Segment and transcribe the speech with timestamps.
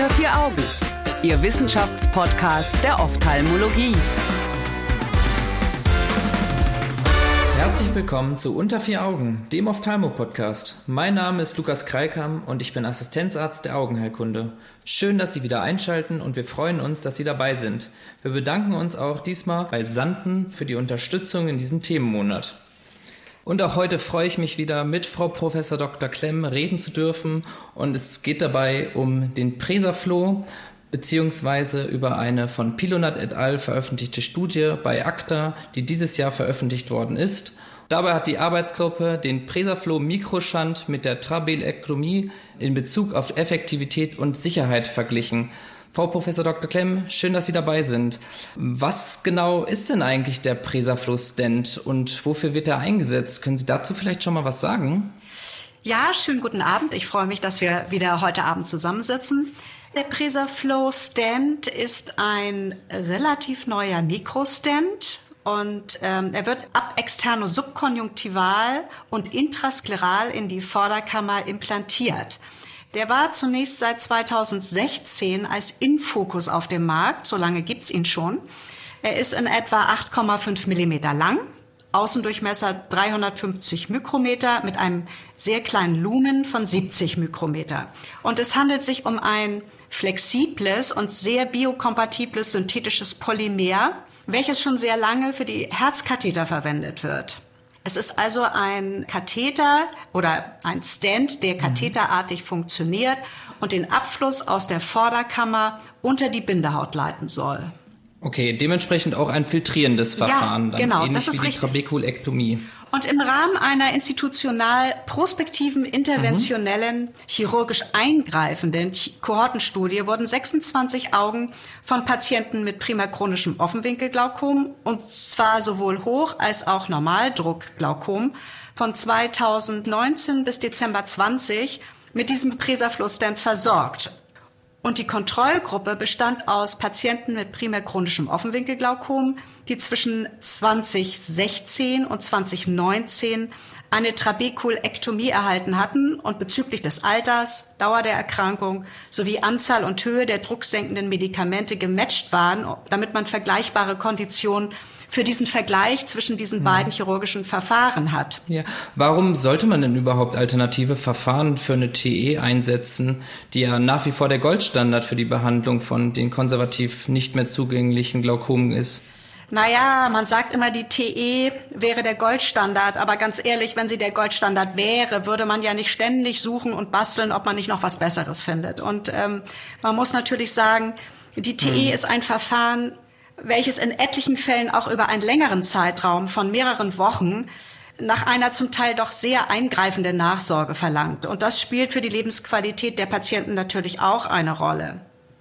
[0.00, 0.62] Unter vier Augen,
[1.22, 3.94] Ihr Wissenschaftspodcast der Ophthalmologie.
[7.58, 10.84] Herzlich willkommen zu Unter vier Augen, dem Ophthalmo-Podcast.
[10.86, 14.54] Mein Name ist Lukas Kreikam und ich bin Assistenzarzt der Augenheilkunde.
[14.86, 17.90] Schön, dass Sie wieder einschalten und wir freuen uns, dass Sie dabei sind.
[18.22, 22.54] Wir bedanken uns auch diesmal bei Sanden für die Unterstützung in diesem Themenmonat.
[23.44, 26.08] Und auch heute freue ich mich wieder mit Frau Professor Dr.
[26.08, 27.42] Klemm reden zu dürfen.
[27.74, 30.44] Und es geht dabei um den Presaflow
[30.90, 33.58] beziehungsweise über eine von Pilonat et al.
[33.58, 37.52] veröffentlichte Studie bei ACTA, die dieses Jahr veröffentlicht worden ist.
[37.88, 44.36] Dabei hat die Arbeitsgruppe den Presaflow Mikroschand mit der Trabelektomie in Bezug auf Effektivität und
[44.36, 45.50] Sicherheit verglichen.
[45.92, 46.70] Frau Professor Dr.
[46.70, 48.20] Klemm, schön, dass Sie dabei sind.
[48.54, 53.42] Was genau ist denn eigentlich der Presaflow-Stent und wofür wird er eingesetzt?
[53.42, 55.12] Können Sie dazu vielleicht schon mal was sagen?
[55.82, 56.94] Ja, schönen guten Abend.
[56.94, 59.52] Ich freue mich, dass wir wieder heute Abend zusammensitzen.
[59.96, 68.84] Der Presaflow Stand ist ein relativ neuer Mikrostent und ähm, er wird ab externo subkonjunktival
[69.10, 72.38] und intraskleral in die Vorderkammer implantiert.
[72.94, 78.40] Der war zunächst seit 2016 als Infokus auf dem Markt, so lange gibt's ihn schon.
[79.02, 81.38] Er ist in etwa 8,5 Millimeter lang,
[81.92, 87.88] Außendurchmesser 350 Mikrometer mit einem sehr kleinen Lumen von 70 Mikrometer.
[88.22, 94.96] Und es handelt sich um ein flexibles und sehr biokompatibles synthetisches Polymer, welches schon sehr
[94.96, 97.40] lange für die Herzkatheter verwendet wird.
[97.82, 103.16] Es ist also ein Katheter oder ein Stand, der katheterartig funktioniert
[103.58, 107.72] und den Abfluss aus der Vorderkammer unter die Bindehaut leiten soll.
[108.22, 111.60] Okay, dementsprechend auch ein filtrierendes Verfahren, ja, genau, ähnlich das ist richtig.
[111.60, 112.60] Trabekulektomie.
[112.92, 122.62] Und im Rahmen einer institutional prospektiven, interventionellen, chirurgisch eingreifenden Kohortenstudie wurden 26 Augen von Patienten
[122.62, 128.34] mit primächronischem Offenwinkelglaukom und zwar sowohl Hoch- als auch Normaldruckglaukom
[128.74, 131.80] von 2019 bis Dezember 20
[132.12, 134.10] mit diesem Presaflow-Stent versorgt.
[134.82, 139.36] Und die Kontrollgruppe bestand aus Patienten mit primär chronischem Offenwinkelglaukom,
[139.68, 143.50] die zwischen 2016 und 2019
[143.90, 150.26] eine Trabekulektomie erhalten hatten und bezüglich des Alters, Dauer der Erkrankung sowie Anzahl und Höhe
[150.26, 154.70] der drucksenkenden Medikamente gematcht waren, damit man vergleichbare Konditionen
[155.08, 158.42] für diesen Vergleich zwischen diesen beiden chirurgischen Verfahren hat.
[158.46, 158.62] Ja.
[158.94, 163.22] Warum sollte man denn überhaupt alternative Verfahren für eine TE einsetzen,
[163.52, 167.46] die ja nach wie vor der Goldstandard für die Behandlung von den konservativ nicht mehr
[167.46, 169.02] zugänglichen Glaukomen ist?
[169.50, 174.12] Naja, man sagt immer, die TE wäre der Goldstandard, aber ganz ehrlich, wenn sie der
[174.12, 177.98] Goldstandard wäre, würde man ja nicht ständig suchen und basteln, ob man nicht noch was
[177.98, 178.80] Besseres findet.
[178.80, 179.42] Und ähm,
[179.82, 180.94] man muss natürlich sagen,
[181.34, 181.92] die TE hm.
[181.92, 182.92] ist ein Verfahren,
[183.42, 187.46] welches in etlichen Fällen auch über einen längeren Zeitraum von mehreren Wochen
[187.98, 191.26] nach einer zum Teil doch sehr eingreifenden Nachsorge verlangt.
[191.26, 195.00] Und das spielt für die Lebensqualität der Patienten natürlich auch eine Rolle.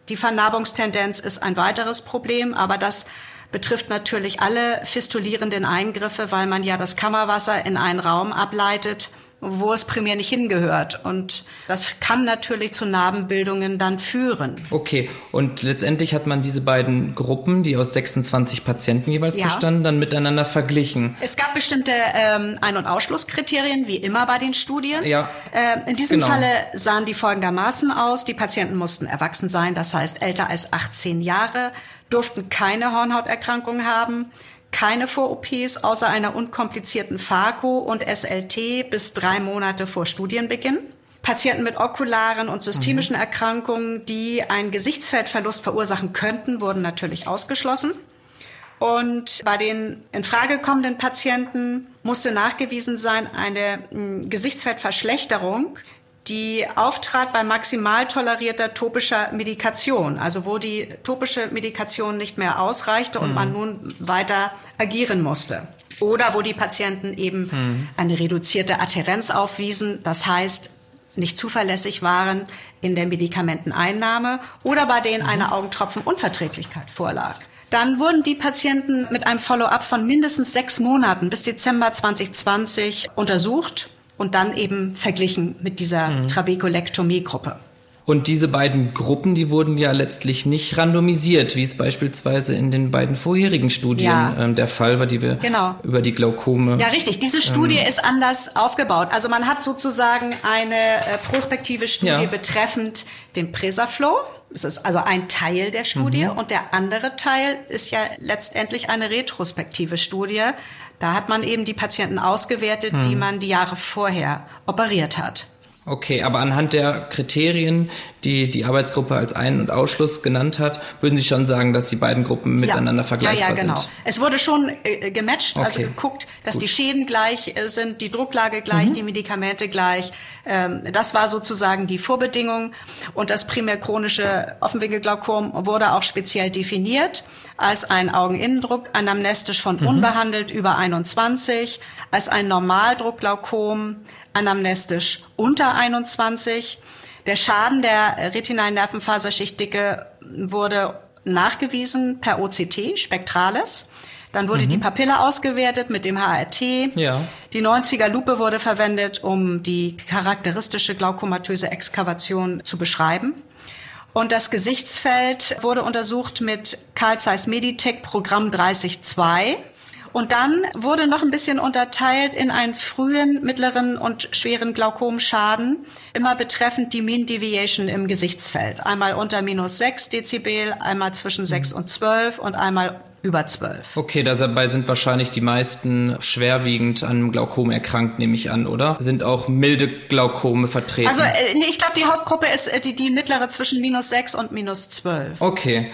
[0.09, 3.05] Die Vernarbungstendenz ist ein weiteres Problem, aber das
[3.51, 9.09] betrifft natürlich alle fistulierenden Eingriffe, weil man ja das Kammerwasser in einen Raum ableitet,
[9.41, 11.03] wo es primär nicht hingehört.
[11.05, 14.55] Und das kann natürlich zu Narbenbildungen dann führen.
[14.69, 19.45] Okay, und letztendlich hat man diese beiden Gruppen, die aus 26 Patienten jeweils Ja.
[19.45, 21.15] bestanden, dann miteinander verglichen.
[21.21, 25.05] Es gab bestimmte ähm, Ein- und Ausschlusskriterien, wie immer bei den Studien.
[25.05, 26.31] Ja, Äh, in diesem genau.
[26.31, 28.25] Falle sahen die folgendermaßen aus.
[28.25, 31.71] Die Patienten mussten erwachsen sein, das heißt älter als 18 Jahre,
[32.09, 34.31] durften keine Hornhauterkrankung haben,
[34.71, 40.79] keine Vor-OPs außer einer unkomplizierten Phaco und SLT bis drei Monate vor Studienbeginn.
[41.21, 47.91] Patienten mit okularen und systemischen Erkrankungen, die einen Gesichtsfeldverlust verursachen könnten, wurden natürlich ausgeschlossen.
[48.79, 55.77] Und bei den in Frage kommenden Patienten musste nachgewiesen sein eine mh, Gesichtsfeldverschlechterung,
[56.29, 63.19] die auftrat bei maximal tolerierter topischer Medikation, also wo die topische Medikation nicht mehr ausreichte
[63.19, 65.67] und man nun weiter agieren musste.
[65.99, 70.69] Oder wo die Patienten eben eine reduzierte Adhärenz aufwiesen, das heißt
[71.15, 72.45] nicht zuverlässig waren
[72.81, 77.35] in der Medikamenteneinnahme oder bei denen eine Augentropfenunverträglichkeit vorlag.
[77.69, 83.89] Dann wurden die Patienten mit einem Follow-up von mindestens sechs Monaten bis Dezember 2020 untersucht
[84.19, 87.55] und dann eben verglichen mit dieser Trabekulektomie-Gruppe.
[88.05, 92.89] Und diese beiden Gruppen, die wurden ja letztlich nicht randomisiert, wie es beispielsweise in den
[92.89, 94.35] beiden vorherigen Studien Ja.
[94.39, 95.75] ähm, der Fall war, die wir Genau.
[95.83, 96.77] über die Glaukome.
[96.79, 97.19] Ja, richtig.
[97.19, 99.09] Diese Studie ist anders aufgebaut.
[99.11, 102.25] Also man hat sozusagen eine äh, prospektive Studie Ja.
[102.25, 103.05] betreffend
[103.35, 104.15] den Presaflow
[104.53, 106.37] Es ist also ein Teil der Studie mhm.
[106.37, 110.43] und der andere Teil ist ja letztendlich eine retrospektive Studie.
[110.97, 113.01] Da hat man eben die Patienten ausgewertet, mhm.
[113.03, 115.45] die man die Jahre vorher operiert hat.
[115.89, 117.89] Okay, aber anhand der Kriterien,
[118.23, 121.95] die die Arbeitsgruppe als Ein- und Ausschluss genannt hat, würden Sie schon sagen, dass die
[121.95, 122.67] beiden Gruppen ja.
[122.67, 123.57] miteinander vergleichbar sind?
[123.57, 123.81] Ja, ja, genau.
[123.81, 123.89] Sind?
[124.05, 125.79] Es wurde schon äh, gematcht, also okay.
[125.79, 126.63] also geguckt, dass Gut.
[126.63, 128.93] die Schäden gleich äh, sind, die Drucklage gleich, mhm.
[128.93, 130.11] die Medikamente gleich.
[130.45, 132.73] Ähm, das war sozusagen die Vorbedingung.
[133.15, 137.23] Und das primär chronische Offenwinkelglaukom wurde auch speziell definiert
[137.57, 139.87] als ein Augeninnendruck anamnestisch von mhm.
[139.87, 141.79] unbehandelt über 21,
[142.11, 143.97] als ein Normaldruckglaukom
[144.39, 146.79] anamnestisch unter 21.
[147.25, 153.89] Der Schaden der retinalen Nervenfaserschichtdicke wurde nachgewiesen per OCT, spektrales.
[154.31, 154.69] Dann wurde mhm.
[154.69, 156.95] die Papille ausgewertet mit dem HRT.
[156.95, 157.21] Ja.
[157.51, 163.33] Die 90er Lupe wurde verwendet, um die charakteristische glaukomatöse Exkavation zu beschreiben.
[164.13, 169.55] Und das Gesichtsfeld wurde untersucht mit Carl Zeiss Meditech Programm 30.2.
[170.13, 175.77] Und dann wurde noch ein bisschen unterteilt in einen frühen, mittleren und schweren Glaukomschaden,
[176.13, 178.85] immer betreffend die Mean Deviation im Gesichtsfeld.
[178.85, 183.97] Einmal unter minus 6 Dezibel, einmal zwischen 6 und 12 und einmal über 12.
[183.97, 188.97] Okay, dabei sind wahrscheinlich die meisten schwerwiegend an Glaukom erkrankt, nehme ich an, oder?
[188.99, 191.09] Sind auch milde Glaukome vertreten?
[191.09, 194.35] Also äh, nee, ich glaube, die Hauptgruppe ist äh, die, die mittlere zwischen minus 6
[194.35, 195.41] und minus 12.
[195.41, 195.91] Okay.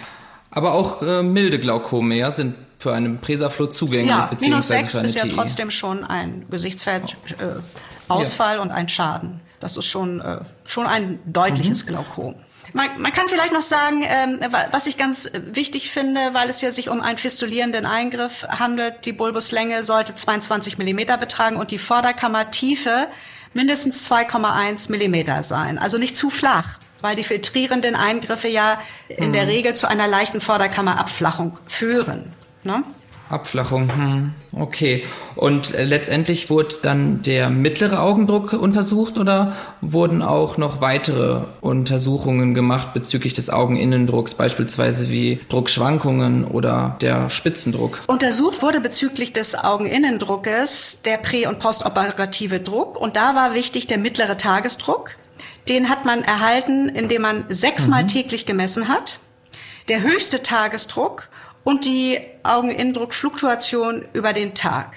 [0.52, 5.16] Aber auch äh, milde Glaukome ja, sind für einen Presaflow zugänglich, ja, minus 6 ist
[5.16, 5.30] ja TI.
[5.30, 8.62] trotzdem schon ein Gesichtsfeldausfall äh, ja.
[8.62, 9.40] und ein Schaden.
[9.60, 11.88] Das ist schon, äh, schon ein deutliches mhm.
[11.88, 12.36] Glaukom.
[12.74, 14.38] Man, man, kann vielleicht noch sagen, ähm,
[14.70, 19.14] was ich ganz wichtig finde, weil es ja sich um einen fistulierenden Eingriff handelt, die
[19.14, 23.08] Bulbuslänge sollte 22 Millimeter betragen und die Vorderkammertiefe
[23.56, 25.80] mindestens 2,1 Millimeter sein.
[25.80, 28.80] Also nicht zu flach weil die filtrierenden Eingriffe ja
[29.10, 29.50] in der mhm.
[29.50, 32.34] Regel zu einer leichten Vorderkammerabflachung führen.
[32.66, 32.84] Ne?
[33.30, 34.34] Abflachung, hm.
[34.52, 35.04] okay.
[35.36, 42.54] Und äh, letztendlich wurde dann der mittlere Augendruck untersucht oder wurden auch noch weitere Untersuchungen
[42.54, 48.02] gemacht bezüglich des Augeninnendrucks, beispielsweise wie Druckschwankungen oder der Spitzendruck?
[48.06, 53.98] Untersucht wurde bezüglich des Augeninnendruckes der prä- und postoperative Druck und da war wichtig der
[53.98, 55.12] mittlere Tagesdruck.
[55.68, 58.08] Den hat man erhalten, indem man sechsmal mhm.
[58.08, 59.18] täglich gemessen hat.
[59.88, 61.28] Der höchste Tagesdruck
[61.66, 64.96] und die Augeninnendruckfluktuation über den Tag.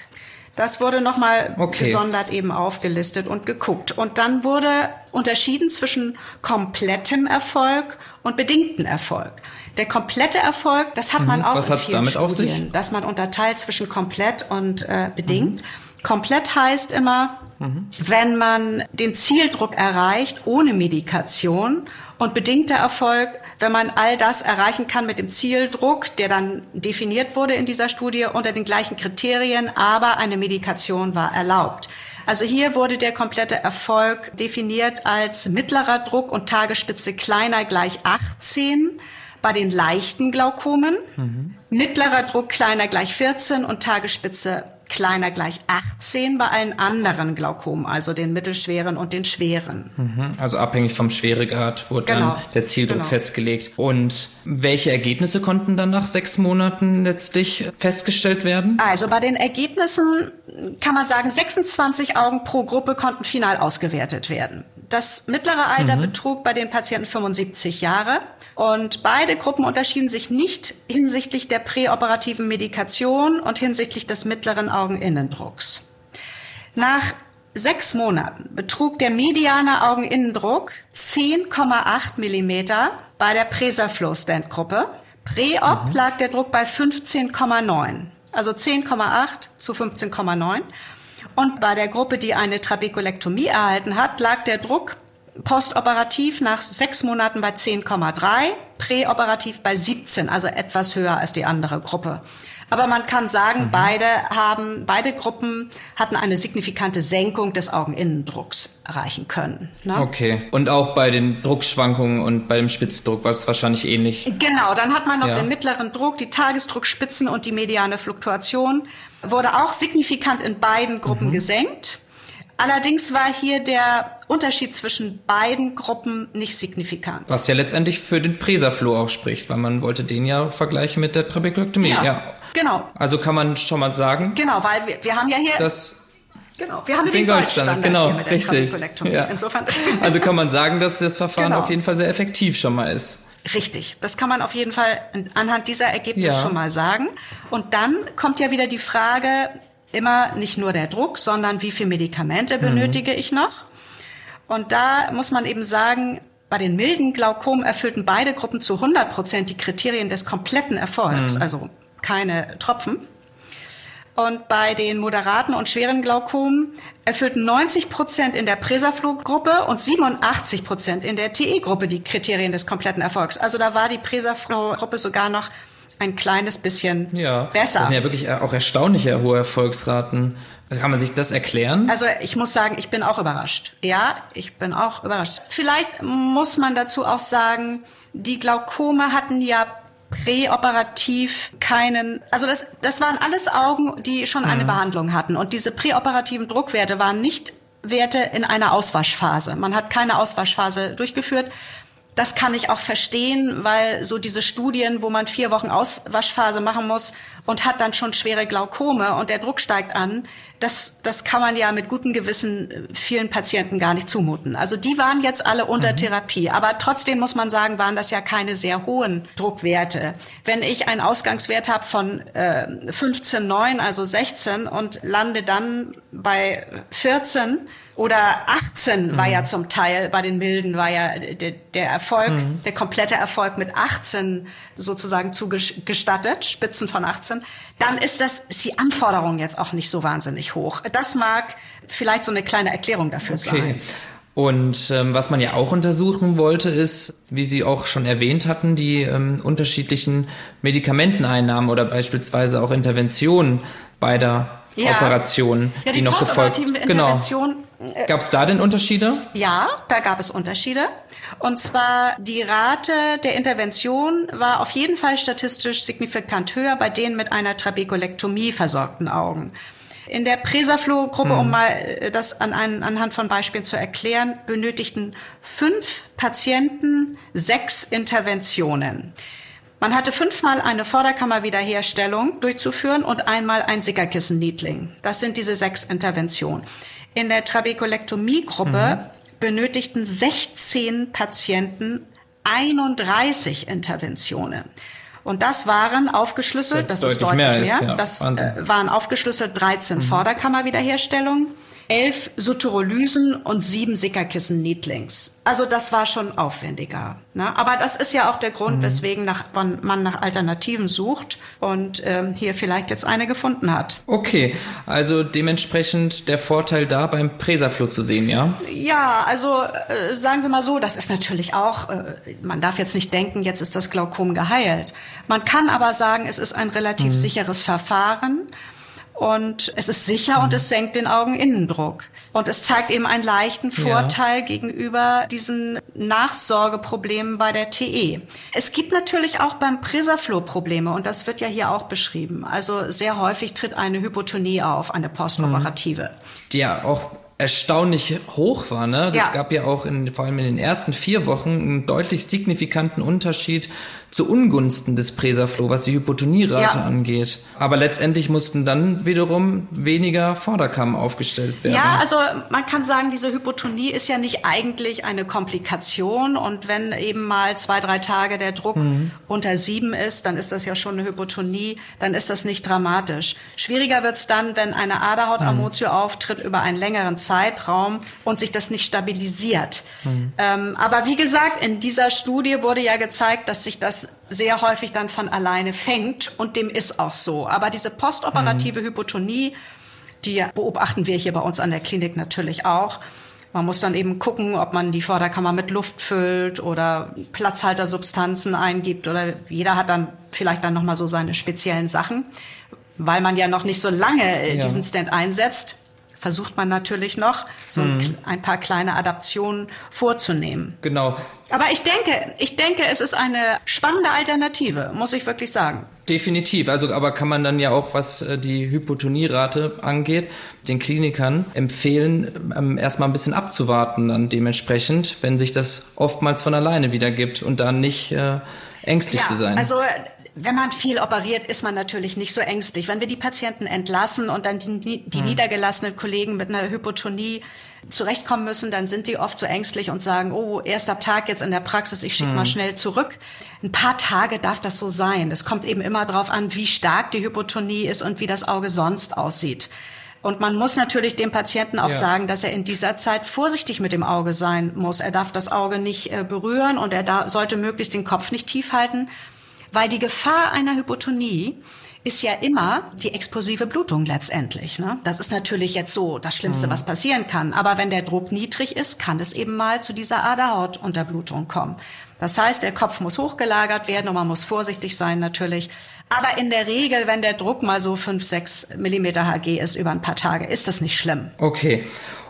[0.55, 1.85] Das wurde nochmal okay.
[1.85, 3.97] gesondert eben aufgelistet und geguckt.
[3.97, 4.69] Und dann wurde
[5.11, 9.31] unterschieden zwischen komplettem Erfolg und bedingten Erfolg.
[9.77, 11.45] Der komplette Erfolg, das hat man mhm.
[11.45, 12.71] auch Was in vielen damit Studien, auf sich?
[12.71, 15.61] dass man unterteilt zwischen komplett und äh, bedingt.
[15.61, 16.03] Mhm.
[16.03, 17.87] Komplett heißt immer, mhm.
[17.99, 21.87] wenn man den Zieldruck erreicht ohne Medikation
[22.17, 27.35] und bedingter Erfolg, wenn man all das erreichen kann mit dem Zieldruck, der dann definiert
[27.35, 31.89] wurde in dieser Studie unter den gleichen Kriterien, aber eine Medikation war erlaubt.
[32.25, 38.99] Also hier wurde der komplette Erfolg definiert als mittlerer Druck und Tagesspitze kleiner gleich 18
[39.41, 41.55] bei den leichten Glaukomen, mhm.
[41.69, 48.13] mittlerer Druck kleiner gleich 14 und Tagesspitze kleiner gleich 18 bei allen anderen Glaukomen, also
[48.13, 49.91] den mittelschweren und den schweren.
[49.95, 50.31] Mhm.
[50.39, 52.31] Also abhängig vom Schweregrad wurde genau.
[52.31, 53.07] dann der Zieldruck genau.
[53.07, 53.77] festgelegt.
[53.77, 58.79] Und welche Ergebnisse konnten dann nach sechs Monaten letztlich festgestellt werden?
[58.83, 60.31] Also bei den Ergebnissen
[60.81, 64.65] kann man sagen, 26 Augen pro Gruppe konnten final ausgewertet werden.
[64.89, 66.01] Das mittlere Alter mhm.
[66.01, 68.21] betrug bei den Patienten 75 Jahre.
[68.55, 75.83] Und beide Gruppen unterschieden sich nicht hinsichtlich der präoperativen Medikation und hinsichtlich des mittleren Augeninnendrucks.
[76.75, 77.13] Nach
[77.53, 84.87] sechs Monaten betrug der mediane Augeninnendruck 10,8 Millimeter bei der Presaflow-Stent-Gruppe.
[85.23, 85.93] Präop mhm.
[85.93, 89.27] lag der Druck bei 15,9, also 10,8
[89.57, 90.61] zu 15,9.
[91.39, 94.97] Und bei der Gruppe, die eine Trabekulektomie erhalten hat, lag der Druck
[95.45, 101.79] postoperativ nach sechs Monaten bei 10,3, präoperativ bei 17, also etwas höher als die andere
[101.79, 102.19] Gruppe.
[102.69, 103.71] Aber man kann sagen, mhm.
[103.71, 109.69] beide haben, beide Gruppen hatten eine signifikante Senkung des Augeninnendrucks erreichen können.
[109.83, 109.99] Ne?
[109.99, 110.47] Okay.
[110.51, 114.31] Und auch bei den Druckschwankungen und bei dem Spitzdruck war es wahrscheinlich ähnlich.
[114.39, 114.73] Genau.
[114.75, 115.35] Dann hat man noch ja.
[115.35, 118.83] den mittleren Druck, die Tagesdruckspitzen und die mediane Fluktuation
[119.23, 121.33] wurde auch signifikant in beiden Gruppen mhm.
[121.33, 121.99] gesenkt.
[122.61, 127.23] Allerdings war hier der Unterschied zwischen beiden Gruppen nicht signifikant.
[127.29, 131.15] Was ja letztendlich für den Presaflow auch spricht, weil man wollte den ja vergleichen mit
[131.15, 131.87] der Trabekulektomie.
[131.87, 132.89] Ja, ja, genau.
[132.95, 134.33] Also kann man schon mal sagen.
[134.35, 135.53] Genau, weil wir, wir haben ja hier...
[135.57, 135.95] Das
[136.57, 138.75] Genau, wir haben den, den Goldstandard, genau, hier mit richtig.
[139.05, 139.23] Ja.
[139.25, 139.65] Insofern.
[140.01, 141.59] Also kann man sagen, dass das Verfahren genau.
[141.59, 143.23] auf jeden Fall sehr effektiv schon mal ist.
[143.53, 144.99] Richtig, das kann man auf jeden Fall
[145.33, 146.41] anhand dieser Ergebnisse ja.
[146.41, 147.07] schon mal sagen.
[147.49, 149.49] Und dann kommt ja wieder die Frage,
[149.91, 152.61] immer nicht nur der Druck, sondern wie viel Medikamente mhm.
[152.61, 153.63] benötige ich noch?
[154.47, 159.11] Und da muss man eben sagen, bei den milden Glaukom erfüllten beide Gruppen zu 100
[159.11, 161.41] Prozent die Kriterien des kompletten Erfolgs, mhm.
[161.41, 161.69] also
[162.01, 163.07] keine Tropfen.
[164.15, 166.73] Und bei den moderaten und schweren Glaukomen
[167.05, 172.65] erfüllten 90 Prozent in der Presaflow-Gruppe und 87 Prozent in der TE-Gruppe die Kriterien des
[172.65, 173.37] kompletten Erfolgs.
[173.37, 175.49] Also da war die Presaflow-Gruppe sogar noch
[175.99, 177.79] ein kleines bisschen ja, besser.
[177.79, 180.35] Das sind ja wirklich auch erstaunliche hohe Erfolgsraten.
[180.69, 181.89] Also kann man sich das erklären?
[181.89, 183.73] Also ich muss sagen, ich bin auch überrascht.
[183.81, 185.41] Ja, ich bin auch überrascht.
[185.49, 189.65] Vielleicht muss man dazu auch sagen, die Glaukome hatten ja
[190.09, 194.67] präoperativ keinen, also das, das waren alles Augen, die schon eine mhm.
[194.67, 195.35] Behandlung hatten.
[195.35, 199.55] Und diese präoperativen Druckwerte waren nicht Werte in einer Auswaschphase.
[199.55, 201.51] Man hat keine Auswaschphase durchgeführt.
[202.15, 206.87] Das kann ich auch verstehen, weil so diese Studien, wo man vier Wochen Auswaschphase machen
[206.87, 207.13] muss
[207.45, 210.27] und hat dann schon schwere Glaukome und der Druck steigt an,
[210.59, 214.55] das, das kann man ja mit gutem Gewissen äh, vielen Patienten gar nicht zumuten.
[214.55, 215.97] Also die waren jetzt alle unter mhm.
[215.97, 220.13] Therapie, aber trotzdem muss man sagen, waren das ja keine sehr hohen Druckwerte.
[220.43, 227.59] Wenn ich einen Ausgangswert habe von äh, 15,9, also 16 und lande dann bei 14,
[227.99, 229.17] oder 18 mhm.
[229.17, 232.63] war ja zum Teil, bei den Milden war ja der, der Erfolg, mhm.
[232.63, 237.41] der komplette Erfolg mit 18 sozusagen zugestattet, Spitzen von 18.
[237.77, 240.79] Dann ist das, ist die Anforderung jetzt auch nicht so wahnsinnig hoch.
[240.93, 241.57] Das mag
[241.89, 243.49] vielleicht so eine kleine Erklärung dafür okay.
[243.49, 243.81] sein.
[244.33, 248.77] Und ähm, was man ja auch untersuchen wollte, ist, wie Sie auch schon erwähnt hatten,
[248.77, 250.29] die ähm, unterschiedlichen
[250.61, 253.59] Medikamenteneinnahmen oder beispielsweise auch Interventionen
[253.99, 254.91] beider ja.
[254.91, 256.61] Operationen, ja, die, die noch gefolgt.
[256.87, 257.17] Genau.
[258.07, 259.21] Gab es da denn Unterschiede?
[259.33, 260.89] Ja, da gab es Unterschiede.
[261.39, 262.91] Und zwar die Rate
[263.23, 269.07] der Intervention war auf jeden Fall statistisch signifikant höher bei denen mit einer Trabekulektomie versorgten
[269.07, 269.53] Augen.
[270.07, 271.39] In der Presaflow-Gruppe, hm.
[271.39, 277.83] um mal äh, das an, an, anhand von Beispielen zu erklären, benötigten fünf Patienten sechs
[277.83, 279.13] Interventionen.
[279.79, 284.93] Man hatte fünfmal eine Vorderkammerwiederherstellung durchzuführen und einmal ein Sickerkissen-Niedling.
[285.03, 286.65] Das sind diese sechs Interventionen.
[287.13, 289.29] In der Trabekulektomie-Gruppe mhm.
[289.39, 292.05] benötigten 16 Patienten
[292.43, 294.63] 31 Interventionen.
[295.23, 297.61] Und das waren aufgeschlüsselt, das, das ist deutlich mehr, mehr.
[297.61, 297.95] Ist, ja.
[297.95, 300.01] das äh, waren aufgeschlüsselt 13 mhm.
[300.01, 301.47] Vorderkammerwiederherstellungen
[301.89, 305.41] elf Suturolysen und sieben Sickerkissen Needlings.
[305.43, 307.17] Also das war schon aufwendiger.
[307.33, 307.57] Ne?
[307.57, 308.81] Aber das ist ja auch der Grund, mhm.
[308.83, 314.01] weswegen nach, man nach Alternativen sucht und ähm, hier vielleicht jetzt eine gefunden hat.
[314.05, 314.55] Okay,
[314.85, 318.53] also dementsprechend der Vorteil da beim Presaflow zu sehen, ja?
[318.71, 322.93] Ja, also äh, sagen wir mal so, das ist natürlich auch, äh, man darf jetzt
[322.93, 324.93] nicht denken, jetzt ist das Glaukom geheilt.
[325.27, 327.13] Man kann aber sagen, es ist ein relativ mhm.
[327.17, 328.41] sicheres Verfahren
[329.19, 330.45] und es ist sicher mhm.
[330.45, 332.05] und es senkt den Augeninnendruck.
[332.31, 334.45] Und es zeigt eben einen leichten Vorteil ja.
[334.45, 338.21] gegenüber diesen Nachsorgeproblemen bei der TE.
[338.53, 342.45] Es gibt natürlich auch beim Prisaflow Probleme und das wird ja hier auch beschrieben.
[342.45, 346.03] Also sehr häufig tritt eine Hypotonie auf, eine postoperative.
[346.03, 346.49] Mhm.
[346.53, 348.85] Die ja auch erstaunlich hoch war.
[348.85, 349.11] Ne?
[349.13, 349.31] Das ja.
[349.31, 353.69] gab ja auch in, vor allem in den ersten vier Wochen einen deutlich signifikanten Unterschied
[354.11, 356.83] zu Ungunsten des Presaflow, was die Hypotonierate ja.
[356.83, 357.39] angeht.
[357.59, 361.75] Aber letztendlich mussten dann wiederum weniger Vorderkamm aufgestellt werden.
[361.75, 362.15] Ja, also
[362.49, 366.37] man kann sagen, diese Hypotonie ist ja nicht eigentlich eine Komplikation.
[366.37, 369.11] Und wenn eben mal zwei, drei Tage der Druck mhm.
[369.27, 373.35] unter sieben ist, dann ist das ja schon eine Hypotonie, dann ist das nicht dramatisch.
[373.55, 375.93] Schwieriger wird's dann, wenn eine Aderhautamotio mhm.
[375.93, 377.28] auftritt über einen längeren Zeitraum
[378.23, 379.83] und sich das nicht stabilisiert.
[380.03, 380.33] Mhm.
[380.37, 384.91] Ähm, aber wie gesagt, in dieser Studie wurde ja gezeigt, dass sich das sehr häufig
[384.91, 387.47] dann von alleine fängt und dem ist auch so.
[387.47, 388.85] Aber diese postoperative mhm.
[388.85, 389.55] Hypotonie,
[390.25, 392.99] die beobachten wir hier bei uns an der Klinik natürlich auch.
[393.51, 399.07] Man muss dann eben gucken, ob man die Vorderkammer mit Luft füllt oder Platzhaltersubstanzen eingibt
[399.07, 402.25] oder jeder hat dann vielleicht dann noch mal so seine speziellen Sachen,
[402.99, 404.63] weil man ja noch nicht so lange äh, ja.
[404.63, 405.77] diesen Stand einsetzt
[406.19, 407.99] versucht man natürlich noch, so mhm.
[408.25, 410.77] ein paar kleine Adaptionen vorzunehmen.
[410.81, 411.15] Genau.
[411.49, 415.85] Aber ich denke, ich denke, es ist eine spannende Alternative, muss ich wirklich sagen.
[416.07, 416.69] Definitiv.
[416.69, 420.29] Also, aber kann man dann ja auch, was äh, die Hypotonierate angeht,
[420.67, 426.53] den Klinikern empfehlen, ähm, erstmal ein bisschen abzuwarten dann dementsprechend, wenn sich das oftmals von
[426.53, 428.39] alleine wiedergibt und dann nicht äh,
[428.83, 429.57] ängstlich ja, zu sein.
[429.57, 429.75] Also
[430.41, 432.87] Wenn man viel operiert, ist man natürlich nicht so ängstlich.
[432.87, 435.25] Wenn wir die Patienten entlassen und dann die, die mhm.
[435.25, 437.41] niedergelassenen Kollegen mit einer Hypotonie
[437.89, 441.51] zurechtkommen müssen, dann sind die oft so ängstlich und sagen, oh, erster Tag jetzt in
[441.51, 442.35] der Praxis, ich schicke mhm.
[442.37, 443.17] mal schnell zurück.
[443.63, 445.31] Ein paar Tage darf das so sein.
[445.31, 448.69] Es kommt eben immer darauf an, wie stark die Hypotonie ist und wie das Auge
[448.69, 449.69] sonst aussieht.
[450.21, 451.97] Und man muss natürlich dem Patienten auch ja.
[451.97, 454.99] sagen, dass er in dieser Zeit vorsichtig mit dem Auge sein muss.
[454.99, 458.47] Er darf das Auge nicht äh, berühren und er da, sollte möglichst den Kopf nicht
[458.47, 459.07] tief halten,
[459.71, 461.57] weil die Gefahr einer Hypotonie
[462.03, 464.79] ist ja immer die explosive Blutung letztendlich.
[464.79, 464.99] Ne?
[465.03, 466.71] Das ist natürlich jetzt so das Schlimmste, mhm.
[466.71, 467.53] was passieren kann.
[467.53, 471.75] Aber wenn der Druck niedrig ist, kann es eben mal zu dieser Aderhautunterblutung kommen.
[472.17, 475.69] Das heißt, der Kopf muss hochgelagert werden und man muss vorsichtig sein natürlich.
[476.09, 479.91] Aber in der Regel, wenn der Druck mal so 5, 6 Millimeter Hg ist über
[479.91, 481.31] ein paar Tage, ist das nicht schlimm.
[481.37, 481.85] Okay.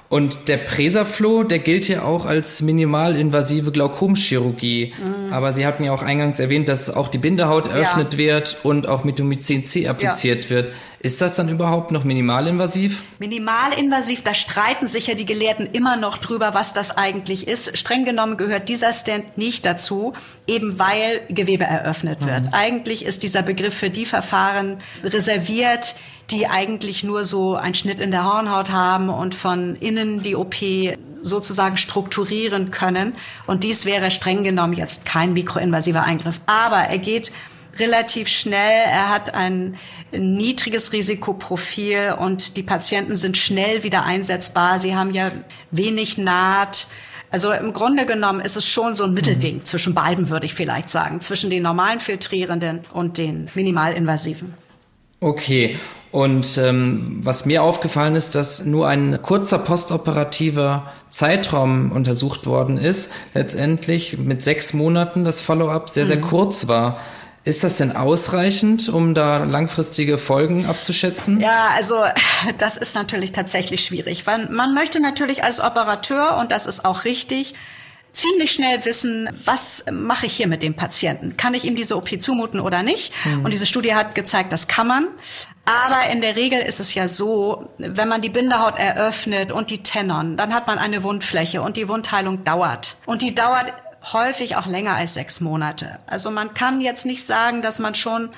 [0.10, 4.94] Und der Presaflow, der gilt ja auch als minimalinvasive Glaukomchirurgie.
[4.98, 5.32] Mhm.
[5.32, 8.18] Aber Sie hatten ja auch eingangs erwähnt, dass auch die Bindehaut eröffnet ja.
[8.18, 10.50] wird und auch Mitomycin C appliziert ja.
[10.50, 10.72] wird.
[11.02, 13.04] Ist das dann überhaupt noch minimalinvasiv?
[13.20, 17.78] Minimalinvasiv, da streiten sich ja die Gelehrten immer noch drüber, was das eigentlich ist.
[17.78, 20.14] Streng genommen gehört dieser Stand nicht dazu,
[20.46, 22.46] eben weil Gewebe eröffnet wird.
[22.46, 22.50] Mhm.
[22.52, 25.96] Eigentlich ist dieser Begriff für die Verfahren reserviert,
[26.32, 30.56] die eigentlich nur so einen Schnitt in der Hornhaut haben und von innen die OP
[31.22, 33.14] sozusagen strukturieren können.
[33.48, 36.42] Und dies wäre streng genommen jetzt kein mikroinvasiver Eingriff.
[36.46, 37.32] Aber er geht
[37.80, 38.84] relativ schnell.
[38.86, 39.78] Er hat ein
[40.12, 44.80] niedriges Risikoprofil und die Patienten sind schnell wieder einsetzbar.
[44.80, 45.32] Sie haben ja
[45.72, 46.88] wenig Naht.
[47.32, 49.66] Also im Grunde genommen ist es schon so ein Mittelding mhm.
[49.66, 54.54] zwischen beiden, würde ich vielleicht sagen, zwischen den normalen filtrierenden und den minimalinvasiven.
[55.22, 55.78] Okay,
[56.12, 63.12] und ähm, was mir aufgefallen ist, dass nur ein kurzer postoperativer Zeitraum untersucht worden ist,
[63.36, 66.22] letztendlich mit sechs Monaten das Follow-up sehr, sehr mhm.
[66.22, 67.00] kurz war.
[67.50, 71.42] Ist das denn ausreichend, um da langfristige Folgen abzuschätzen?
[71.42, 72.04] Ja, also
[72.60, 77.06] das ist natürlich tatsächlich schwierig, weil man möchte natürlich als Operateur, und das ist auch
[77.06, 77.56] richtig,
[78.14, 81.38] ziemlich schnell wissen, was mache ich hier mit dem Patienten?
[81.38, 83.14] Kann ich ihm diese OP zumuten oder nicht?
[83.26, 83.46] Mhm.
[83.46, 85.08] Und diese Studie hat gezeigt, das kann man.
[85.66, 89.82] Aber in der Regel ist es ja so, wenn man die Bindehaut eröffnet und die
[89.82, 92.96] Tenon, dann hat man eine Wundfläche und die Wundheilung dauert.
[93.08, 93.74] Und die dauert
[94.14, 96.00] häufig auch länger als sechs Monate.
[96.08, 98.30] Also man kann jetzt nicht sagen, dass man schon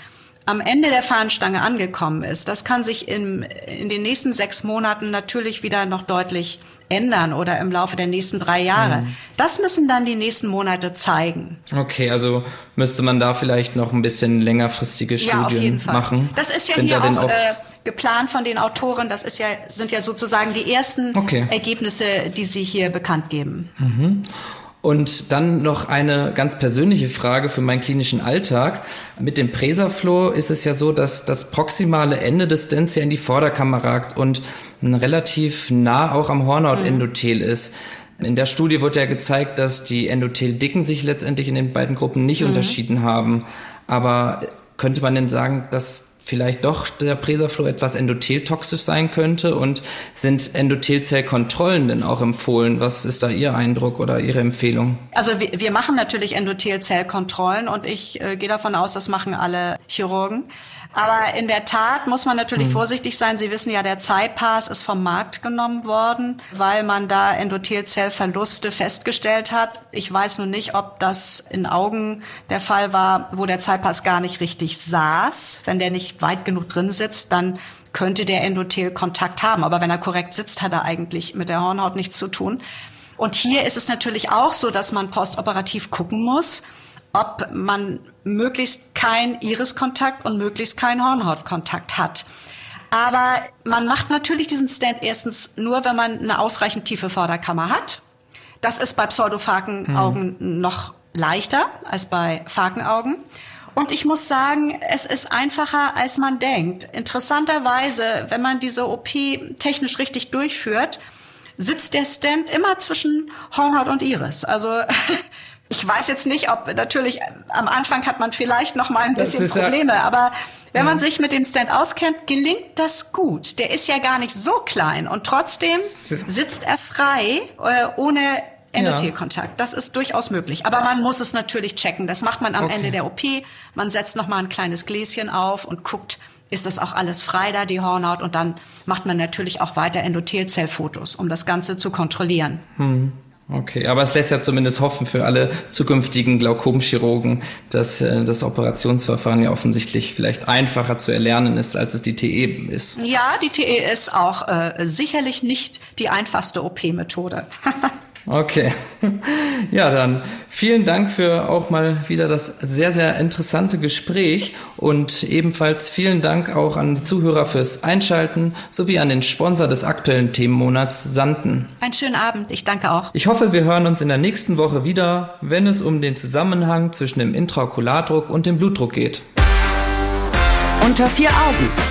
[0.46, 2.48] am Ende der Fahnenstange angekommen ist.
[2.48, 7.58] Das kann sich in, in den nächsten sechs Monaten natürlich wieder noch deutlich ändern oder
[7.60, 9.02] im Laufe der nächsten drei Jahre.
[9.02, 9.16] Mhm.
[9.38, 11.58] Das müssen dann die nächsten Monate zeigen.
[11.76, 12.44] Okay, also
[12.76, 15.94] müsste man da vielleicht noch ein bisschen längerfristige Studien ja, auf jeden Fall.
[15.94, 16.30] machen.
[16.36, 17.54] Das ist ja Sind hier auch, auch äh,
[17.86, 19.10] geplant von den Autoren.
[19.10, 21.48] Das ist ja, sind ja sozusagen die ersten okay.
[21.50, 23.70] Ergebnisse, die sie hier bekannt geben.
[23.78, 24.24] Mhm.
[24.82, 28.82] Und dann noch eine ganz persönliche Frage für meinen klinischen Alltag.
[29.20, 33.12] Mit dem Presaflow ist es ja so, dass das proximale Ende des Stents ja in
[33.12, 34.42] die Vorderkammer ragt und
[34.82, 37.52] relativ nah auch am Hornhautendothel mhm.
[37.52, 37.76] ist.
[38.18, 42.26] In der Studie wurde ja gezeigt, dass die Endotheldicken sich letztendlich in den beiden Gruppen
[42.26, 42.48] nicht mhm.
[42.48, 43.46] unterschieden haben.
[43.86, 49.82] Aber könnte man denn sagen, dass vielleicht doch der Presaflow etwas endotheltoxisch sein könnte und
[50.16, 52.80] sind Endothelzellkontrollen denn auch empfohlen?
[52.80, 54.98] Was ist da Ihr Eindruck oder Ihre Empfehlung?
[55.14, 59.78] Also wir, wir machen natürlich Endothelzellkontrollen und ich äh, gehe davon aus, das machen alle
[59.88, 60.46] Chirurgen.
[60.94, 62.74] Aber in der Tat muss man natürlich mhm.
[62.74, 63.38] vorsichtig sein.
[63.38, 69.54] Sie wissen ja, der Zeitpass ist vom Markt genommen worden, weil man da Endothelzellverluste festgestellt
[69.54, 69.82] hat.
[69.92, 74.20] Ich weiß nun nicht, ob das in Augen der Fall war, wo der Zeitpass gar
[74.20, 75.62] nicht richtig saß.
[75.64, 77.58] Wenn der nicht weit genug drin sitzt, dann
[77.94, 79.64] könnte der Endothel Kontakt haben.
[79.64, 82.62] Aber wenn er korrekt sitzt, hat er eigentlich mit der Hornhaut nichts zu tun.
[83.16, 86.64] Und hier ist es natürlich auch so, dass man postoperativ gucken muss,
[87.14, 92.26] ob man möglichst kein Iriskontakt und möglichst keinen Hornhautkontakt hat.
[92.90, 98.02] Aber man macht natürlich diesen Stand erstens nur, wenn man eine ausreichend tiefe Vorderkammer hat.
[98.60, 100.62] Das ist bei Pseudophakenaugen mhm.
[100.62, 103.18] noch leichter als bei Fakenaugen.
[103.74, 106.90] Und ich muss sagen, es ist einfacher, als man denkt.
[106.92, 109.10] Interessanterweise, wenn man diese OP
[109.60, 111.00] technisch richtig durchführt,
[111.58, 114.44] sitzt der Stand immer zwischen Hornhaut und Iris.
[114.44, 114.82] Also
[115.72, 119.50] ich weiß jetzt nicht, ob natürlich am Anfang hat man vielleicht noch mal ein bisschen
[119.50, 120.32] Probleme, ja, aber
[120.74, 123.58] wenn man sich mit dem Stand auskennt, gelingt das gut.
[123.58, 128.20] Der ist ja gar nicht so klein und trotzdem sitzt er frei äh, ohne
[128.74, 129.60] Endothelkontakt.
[129.62, 130.66] Das ist durchaus möglich.
[130.66, 132.06] Aber man muss es natürlich checken.
[132.06, 132.76] Das macht man am okay.
[132.76, 133.22] Ende der OP.
[133.74, 137.54] Man setzt noch mal ein kleines Gläschen auf und guckt, ist das auch alles frei
[137.54, 138.22] da, die Hornhaut?
[138.22, 138.56] Und dann
[138.86, 142.60] macht man natürlich auch weiter Endothelzellfotos, um das Ganze zu kontrollieren.
[142.76, 143.14] Hm.
[143.52, 149.44] Okay, aber es lässt ja zumindest hoffen für alle zukünftigen Glaukomchirurgen, dass äh, das Operationsverfahren
[149.44, 153.00] ja offensichtlich vielleicht einfacher zu erlernen ist, als es die TE ist.
[153.04, 157.46] Ja, die TE ist auch äh, sicherlich nicht die einfachste OP-Methode.
[158.26, 158.72] Okay.
[159.70, 165.88] Ja, dann vielen Dank für auch mal wieder das sehr, sehr interessante Gespräch und ebenfalls
[165.90, 171.04] vielen Dank auch an die Zuhörer fürs Einschalten sowie an den Sponsor des aktuellen Themenmonats
[171.04, 171.68] Sanden.
[171.80, 172.52] Einen schönen Abend.
[172.52, 173.12] Ich danke auch.
[173.14, 176.92] Ich hoffe, wir hören uns in der nächsten Woche wieder, wenn es um den Zusammenhang
[176.92, 179.22] zwischen dem Intraokulardruck und dem Blutdruck geht.
[180.84, 181.91] Unter vier Augen